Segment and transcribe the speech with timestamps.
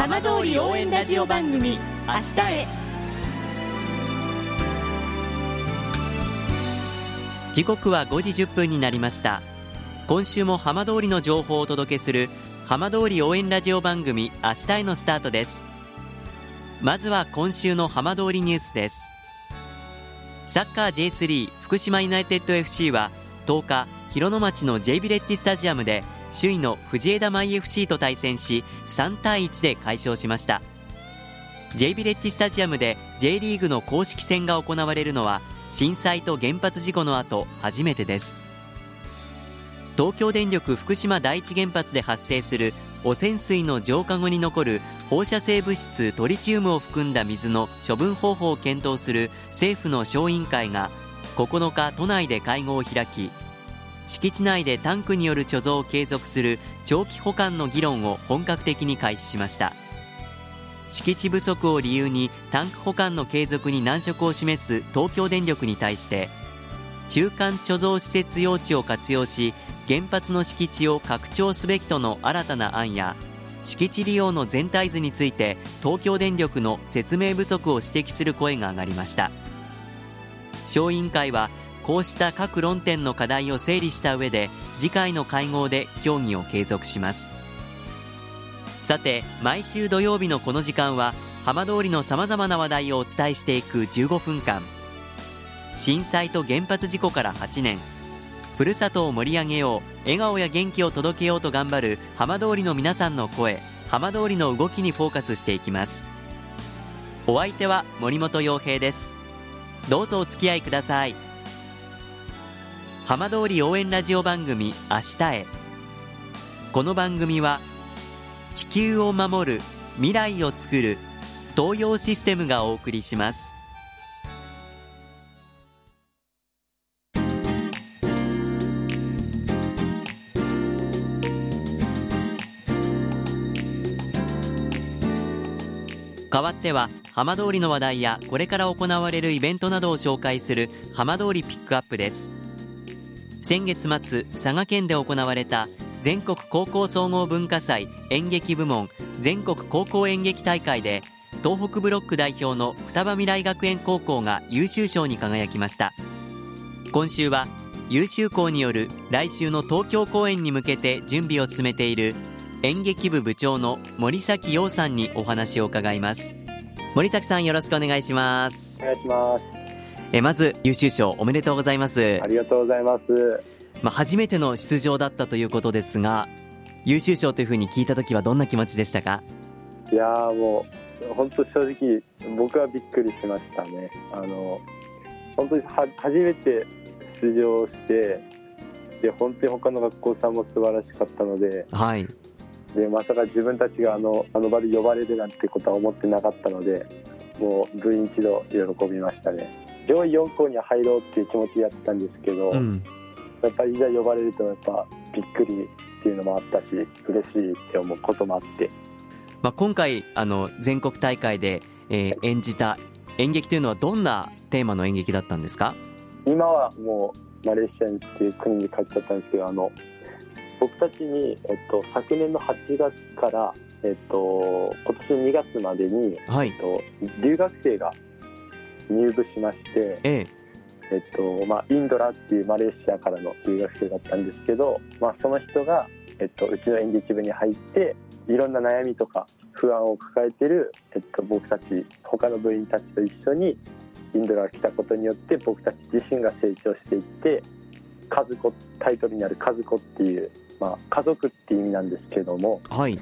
[0.00, 2.66] 浜通り応援ラジオ番組明日へ。
[7.52, 9.42] 時刻は5時1分になりました。
[10.06, 12.30] 今週も浜通りの情報をお届けする
[12.64, 15.66] 浜通り応援ラジオ番組明日へのスタートです。
[16.80, 19.06] まずは今週の浜通りニュースです。
[20.46, 23.10] サッカー J3 福島ユナイテッド FC は
[23.46, 30.62] 10日広野町の J ビレッジスタジアムで首位の藤枝舞 FC と対戦し3対1で快勝しました。
[31.76, 38.40] J ビレッジスタジアムで J リーグの公式戦が行われるのは震災と原発事故の後初めてです。
[39.96, 42.72] 東京電力福島第一原発で発生する
[43.04, 50.90] 汚染水の浄化後に残る放射性物質トリチウムを含んだ水の処分方法を検討する政府の小委員会が
[51.36, 53.30] 9日都内で会合を開き
[54.10, 59.72] 敷地内でタンクによる貯蔵を継続する長期保管の議論を本格的に開始しました。
[60.90, 66.28] 敷地不足を理由にタンク保管の継続に難色を示す東京電力に対して
[67.08, 69.54] 中間貯蔵施設用地を活用し
[69.86, 73.14] 原発の敷地を拡張すべきとの新たな案や
[73.62, 79.30] 敷地利用の全体図について東京電力の説明不足を指摘する声が上がりました。
[80.66, 81.50] 小委員会は
[81.84, 87.32] こうした各論点の課題を整理した上で次回の会合で協議を継続します。
[88.82, 91.14] さて毎週土曜日のこの時間は
[91.44, 94.62] 浜通りのさまざまな話題をお伝えしていく15分間。
[95.76, 97.78] 震災と原発事故から8年。
[98.58, 106.04] ふるさとを盛り上げよう笑顔や元気を届けようと頑張る浜通りの皆さんの声浜通りの動きにフォーカスしていきます。
[107.26, 109.14] お相手は森本洋平です。
[109.88, 111.29] どうぞお付き合いください。
[113.10, 115.46] 浜通り応援ラジオ番組明日へ。
[116.70, 117.58] この番組は
[118.54, 119.60] 地球を守る
[119.96, 120.96] 未来をつくる
[121.56, 123.50] 東洋システムがお送りします。
[136.30, 142.39] 代わっては浜通りの話題やこれから行われるイベントなどを紹介する浜通りピックアップです。
[143.42, 145.68] 先月末佐賀県で行われた
[146.02, 148.88] 全国高校総合文化祭演劇部門
[149.20, 151.02] 全国高校演劇大会で
[151.42, 155.92] 東北ブロック代表の双葉未来学園高校が優秀賞に輝きました。
[156.92, 157.46] 今週は
[157.88, 162.14] 優秀校による来週の東京公演に向けて準備を進めている
[162.62, 166.34] 演劇部部長の森崎陽さんにお話を伺います。
[166.94, 168.78] 森崎さんよろしくお願いします。
[168.80, 169.59] お願いします。
[170.12, 172.20] えまず優秀賞おめでとうございます。
[172.20, 173.42] ありがとうございます。
[173.82, 176.28] まあ初めての出場だったということですが
[176.84, 179.22] 優秀賞というふうに聞いた時はどんな気持ちでしたか？
[179.92, 180.66] いやも
[181.02, 182.02] う本当正直
[182.36, 183.90] 僕はびっくりしましたね。
[184.12, 184.60] あの
[185.36, 186.66] 本当には初めて
[187.22, 188.18] 出場して
[189.02, 192.06] で本当に他の学校さんも素晴らしかったので、はい、
[192.74, 196.84] でまさか自分たちがあのあの場で呼ばれるなんてことは思ってなかったので
[197.38, 202.82] もう部員一同喜びましたね上位4校に入ろうっていう気持ちでやってたんですけど、うん、
[203.42, 206.66] やっぱりいざ呼ばれるとやっぱびっくりっていうのもあったし
[207.08, 208.70] 嬉しいって思うこともあって、
[209.42, 212.78] まあ、今回あの全国大会で、えー、演じた
[213.18, 215.74] 演劇というのはどんなテーマの演劇だったんですか？
[216.24, 217.12] 今はも
[217.44, 219.72] うマレーシアにっていう国に帰っちゃったんですけどあの
[220.60, 223.52] 僕たちに、えっと、昨年の8月から、
[223.82, 226.48] えっと、今年2月までに、はい。
[226.48, 226.82] えっと、
[227.22, 227.90] 留学生が
[228.88, 230.26] 入部しまして、え
[230.90, 230.96] え。
[230.96, 235.86] っとまあ、インドラっていうマレーシアからの留学生だったんですけど、まあ、その人が、
[236.18, 237.94] えっと、うちの演劇部に入って
[238.28, 243.56] いろんな悩みとか不安を抱えてる、えっと、僕たち他の部員たちと一緒に
[244.14, 247.42] インドラが来たことによって僕たち自身が成長していって
[248.08, 252.98] 家族タイトルにある家族っていう、まあ、家族っていう意味なんですけどもはい。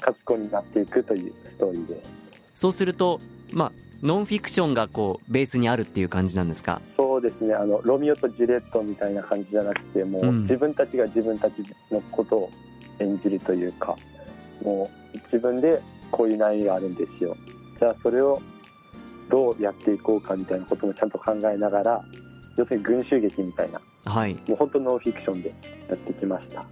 [0.00, 2.10] 家族になっていくというストーリーです。
[2.54, 3.20] そうすると
[3.52, 3.72] まあ
[4.04, 6.82] ノンフィクションがこうベースにあるっていう感じなんですか？
[6.98, 7.54] そうですね。
[7.54, 10.42] あのロミオとジュレットみたいな感じじゃなくてもう、うん。
[10.42, 11.54] 自分たちが自分たち
[11.90, 12.50] のことを
[12.98, 13.96] 演じるというか
[14.62, 15.80] もう自分で
[16.10, 17.34] こういう悩みがあるんですよ。
[17.78, 18.42] じゃあそれを
[19.30, 22.04] どうやっていこうかみたいなこともちゃんと考えながら
[22.58, 24.34] 要するに群衆劇みたいなはい。
[24.34, 25.54] もう本当ノンフィクションで
[25.88, 26.66] やってきました。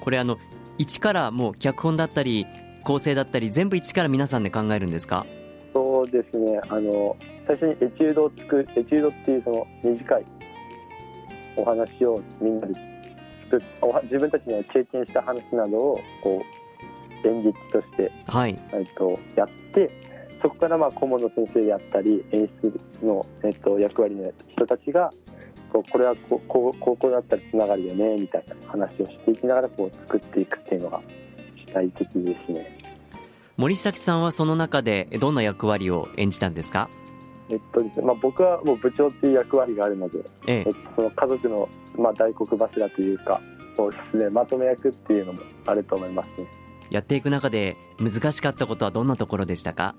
[0.00, 0.38] これあの
[0.78, 2.46] 一からもう脚本だったり
[2.84, 5.26] 構成だったり全部一から皆さんで考えるんですか？
[6.00, 7.14] そうですねあの
[7.46, 10.24] 最初にエチュードを作るエチュードっていうその短い
[11.56, 12.74] お話をみんなで
[13.50, 16.42] 作っ自分たちの経験した話などをこ
[17.24, 19.90] う演劇として、はいえっと、やって
[20.40, 25.10] そこからまあ顧問の先生であったり演出の、えっと、役割の人たちが
[25.68, 26.38] こうこれは高
[26.72, 31.02] 校だったらつながるよねみたいな話をしていきながらこう作っていくっていうのが
[31.66, 32.79] 主体的ですね。
[33.60, 36.88] 森崎さんはその中でどんな役割を演じたんですか？
[37.50, 40.64] えっとですねまあ、僕はもう部長っていう役割があるので、ええ。
[40.66, 41.68] えっと、その家族の、
[41.98, 43.42] まあ、大黒柱というか
[43.76, 46.46] そうですねまとめ役っていうのもあると思いますね。
[46.88, 49.94] やっていく中で難しかったことはどんなところでしたか？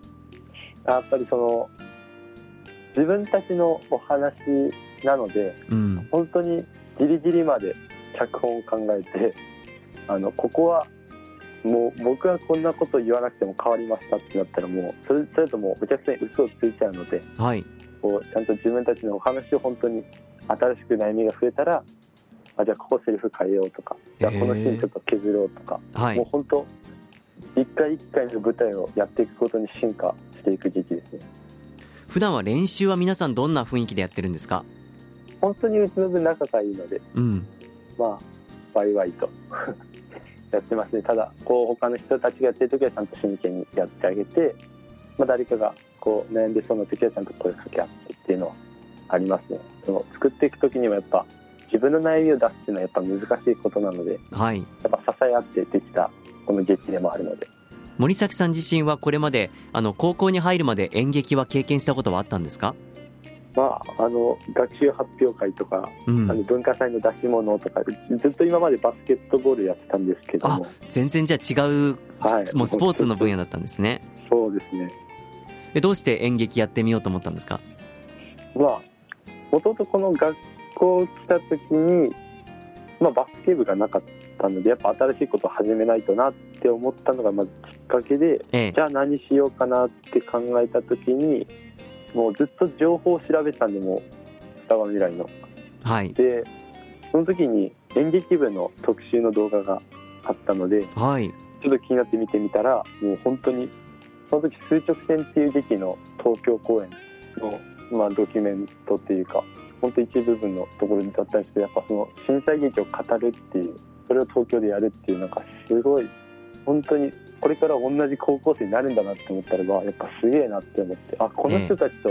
[0.87, 1.69] やっぱりその
[2.97, 4.33] 自分たちのお話
[5.03, 6.07] なのでうん。
[6.09, 6.65] 本当に
[6.99, 7.75] ギリギリまで
[8.17, 9.35] 脚本を考えて
[10.07, 10.87] あのここは
[11.63, 17.63] もう僕はこんなこと言わなくても変わりましたってなったらもうそれそれともうお客さんに嘘をついちゃうのではい。
[18.01, 20.03] こうちゃんと自分たちのお話を本当に
[20.47, 21.83] 新しく悩みが増えたら
[22.57, 26.17] あじゃあここセリフ変えようとかじゃあこのシーンちょっと削ろうとか、はい。
[26.17, 26.65] もう本当
[27.55, 31.19] 一回一回の舞台をやっていくことに進化していく時期ですね。
[32.07, 34.63] 普段は練習は皆さんどんな雰囲気でやってるんですか？
[35.39, 37.45] 本当にうちの分仲がいいのでうん。
[37.97, 38.19] まあ
[38.73, 39.29] ワイワイと
[40.57, 41.01] やってますね。
[41.01, 44.55] ただこう他の人たちがやってる時はちゃんと真剣にやってあげて、
[45.17, 48.53] まあ、誰かがこう悩んでそうな時はちゃんと声かけ合ってっていうのは
[49.09, 49.59] ありますね。
[49.85, 51.25] その作っていく時にはやっぱ
[51.67, 54.57] 自分の悩みを出すっていうのはやっぱ難しいことなのではい。
[54.59, 56.09] やっぱ支え合ってできた
[56.45, 57.47] この劇でもあるので。
[57.97, 62.73] 森崎さん自身はこれまであの高校に入るまで演劇は経験したことはあったんですか？
[63.55, 66.31] まああの学習発表会とか、うん。
[66.31, 70.65] あの文化祭の出し物とかずっと今までバスケットボールやってたんですけども。
[70.89, 72.55] 全然じゃあ違う、はい。
[72.55, 74.01] もうスポーツの分野だったんですね。
[74.29, 74.89] そうですね。
[75.73, 77.59] でどうして演劇やってみようと思ったんですか？
[78.55, 78.81] まあ
[79.51, 80.35] もともとこの学
[80.75, 82.13] 校来た時に、
[82.99, 84.01] まあ、バスケ部がなかっ
[84.37, 88.71] たのでやっぱ新しいことを始めないとなって思ったのがまずきっかけでええ。
[88.71, 91.45] じゃあ何しようかなって考えた時に
[92.13, 94.01] もうずっと情報を調べてたんでもう
[94.61, 95.29] 双葉未来の。
[95.83, 96.43] はいで
[97.11, 99.81] その時に演劇部の特集の動画が
[100.23, 101.29] あったのではい
[101.61, 103.69] ちょっと気になって見てみたらもう本当に
[104.29, 106.89] その時「数直線」っていう劇の東京公演
[107.37, 107.59] の、
[107.97, 109.43] まあ、ドキュメントっていうか
[109.81, 113.75] 本当一部分のところだったんですけどやっぱその震災劇を語るっていう
[114.07, 116.07] それを東京でやるっていうなんかすごい
[116.65, 122.09] 本当にこれから同じ高校生になるんだなって思ったらばやっぱすげえなって思ってあこの人たちと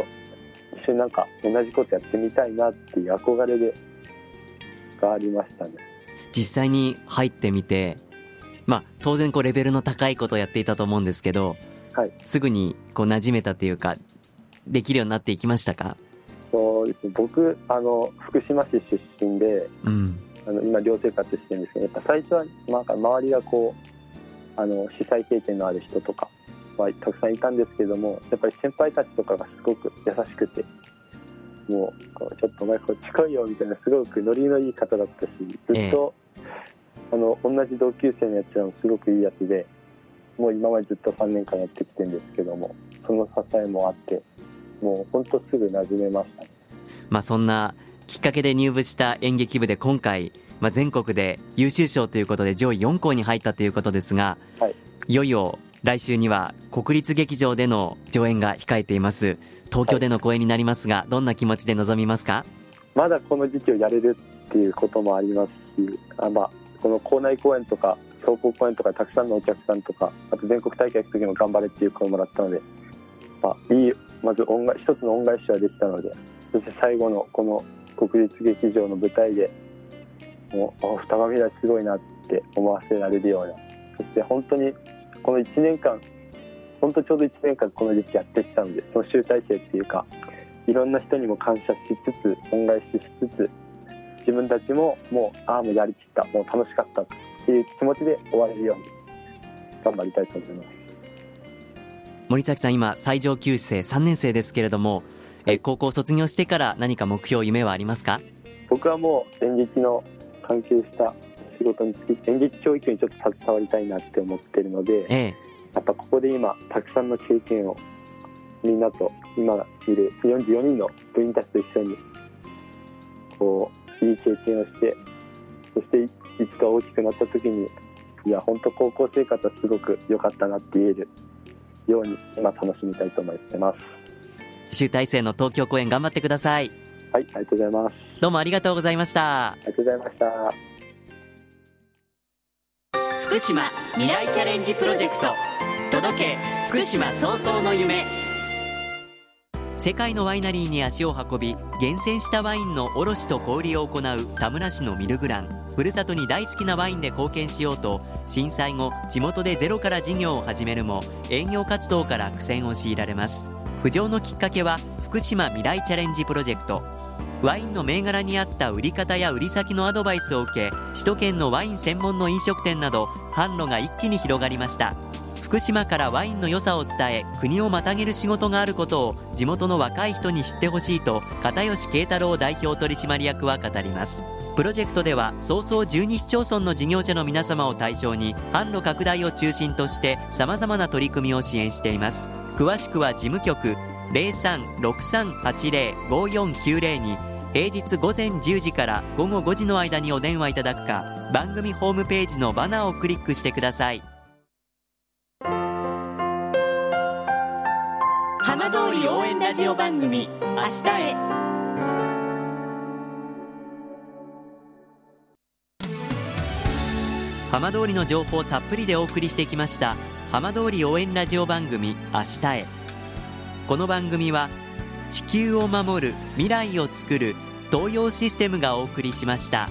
[0.83, 3.75] 一緒になんか同じことやってみたいなっていう憧れで
[5.01, 5.73] がありましたね。
[6.33, 7.97] 実際に入ってみて
[8.67, 11.57] まあ当然こうレベルの高いことをやっていたと思うんですけど、
[11.95, 12.13] はい。
[12.25, 13.97] すぐにこう馴染めたというか
[14.67, 15.97] できるようになっていきましたか？
[16.53, 17.13] そうですね。
[17.15, 20.21] 僕あの福島市出身でうん。
[20.47, 23.90] あの今寮生活してるんですけどやっぱ最初はなんか周りがこう
[24.61, 26.29] あの被災経験のある人とか
[26.77, 30.65] はたくさんいたんですけどもやっぱり先輩たちとかがすごく優しくて
[31.69, 35.31] もうこうちょっとお前こっち来いよみたいなすごくノリのいい方だったし
[35.69, 36.13] ずっと、
[37.13, 39.67] あの同じ同級生のやつらもすごくいいやつで
[40.37, 42.75] もう今までずっと3年間やってきてるんですけども
[43.07, 44.23] その支えもあって
[44.83, 46.43] もう本当すぐ馴染めました。
[46.43, 46.51] ね
[47.09, 47.75] まあそんな
[48.07, 54.75] きっかけで入部した演劇部で今回、まあ、全国で優秀賞ということで上位4校に入ったということですが、はい、
[55.09, 59.39] いよいよ来週には国立劇場での上演が控えています。
[59.71, 62.45] 東京での公演になりますが、どんな気持ちで臨みますか？
[62.95, 64.17] まだこの時期をやれる
[64.49, 66.51] っていうこともありますし、あまあ、
[66.83, 72.61] この校内公演とか総合公演とかたくさんのお客さんとかあと全国大会行く時も頑張れっていう声をもらったので、
[73.43, 76.13] まあ、いいまず恩返一つの恩返しはできたので
[76.53, 77.65] そして最後のこの
[77.97, 79.51] 国立劇場の舞台で
[80.53, 83.55] もうあ双葉未来すごいなって思わせられるような。
[83.99, 84.73] そして本当に
[85.23, 86.01] この1年間
[86.81, 90.07] 本当ちょうど1年間この時期やってきたのでその集大成っていうか
[90.67, 91.69] いろんな人にも感謝し
[92.05, 93.51] つつ恩返ししつつ
[94.21, 97.07] 自分たちももうああもうやりきったもう楽しかったっ
[97.45, 98.85] ていう気持ちで終われるように
[99.85, 100.81] 頑張りたいと思います。
[102.29, 105.03] 森崎さん今最上級生3年生ですけれども、
[105.47, 108.21] え高校卒業してから何か目標夢はありますか？
[108.69, 110.05] 僕はもう演劇の
[110.51, 111.15] 関係した
[111.57, 115.35] 仕事につき演劇教育にちょっと携わりたいなって思ってるのでええ。
[115.75, 117.77] やっぱここで今たくさんの経験を
[118.65, 119.55] みんなと今
[119.87, 121.97] いる44人の部員たちと一緒に
[123.39, 123.71] こ
[124.03, 124.97] ういい経験をして
[125.73, 127.69] そしていつか大きくなった時に
[128.27, 131.09] いや本当高校生活はすごく良かったなって言える
[131.87, 134.01] ように今楽しみたいと思ってます。
[134.77, 136.71] 集大成の東京公演頑張ってください
[137.13, 138.21] はいありがとうございます。
[138.21, 139.53] どうもありがとうございました。
[139.53, 140.55] ありがとうございました。
[143.27, 143.63] 福島
[143.95, 145.29] 未来チャレンジプロジェクト。
[145.91, 146.39] 届け
[146.69, 148.05] 福島早々の夢。
[149.77, 155.49] 世界のワイナリーに足を運び厳選したワインの卸と小売を行う田村市のミルグラン。
[155.75, 163.51] ふるさとに大好きなワインで貢献しようと震災後地元でゼロから事業を始めるも営業活動から苦戦を強いられます。
[163.83, 164.77] 浮上のきっかけは
[165.11, 166.85] 福島未来チャレンジプロジェクト。
[167.43, 174.95] ワインの銘柄に合った売り方や売り先のアドバイスを受け首都圏のワイン専門の飲食店など販路が一気に広がりました。
[175.43, 184.25] 福島からワインの良さを伝え国をまたげる仕事があることを地元の若い人に知ってほしいと片吉慶太郎代表取締役は語ります。
[184.55, 192.29] プロジェクトでは早々12市町村の事業者の皆様を対象に販路拡大を中心として様々な取り組みを支援しています。
[192.57, 193.75] 詳しくは事務局
[194.13, 197.17] 0363805490に
[197.53, 204.03] 平日午前10時から午後5時の間にお電話いただくか番組ホームページのバナーをクリックしてください。
[208.43, 211.15] 浜通り応援ラジオ番組「明日へ」
[217.51, 219.97] 浜通りの情報をたっぷりでお送りしてきました
[220.31, 222.80] 浜通り応援ラジオ番組明日へ
[223.71, 224.51] この番組は
[225.13, 227.37] 地球を守る未来をつくる
[227.71, 229.69] 東洋システムがお送りしました。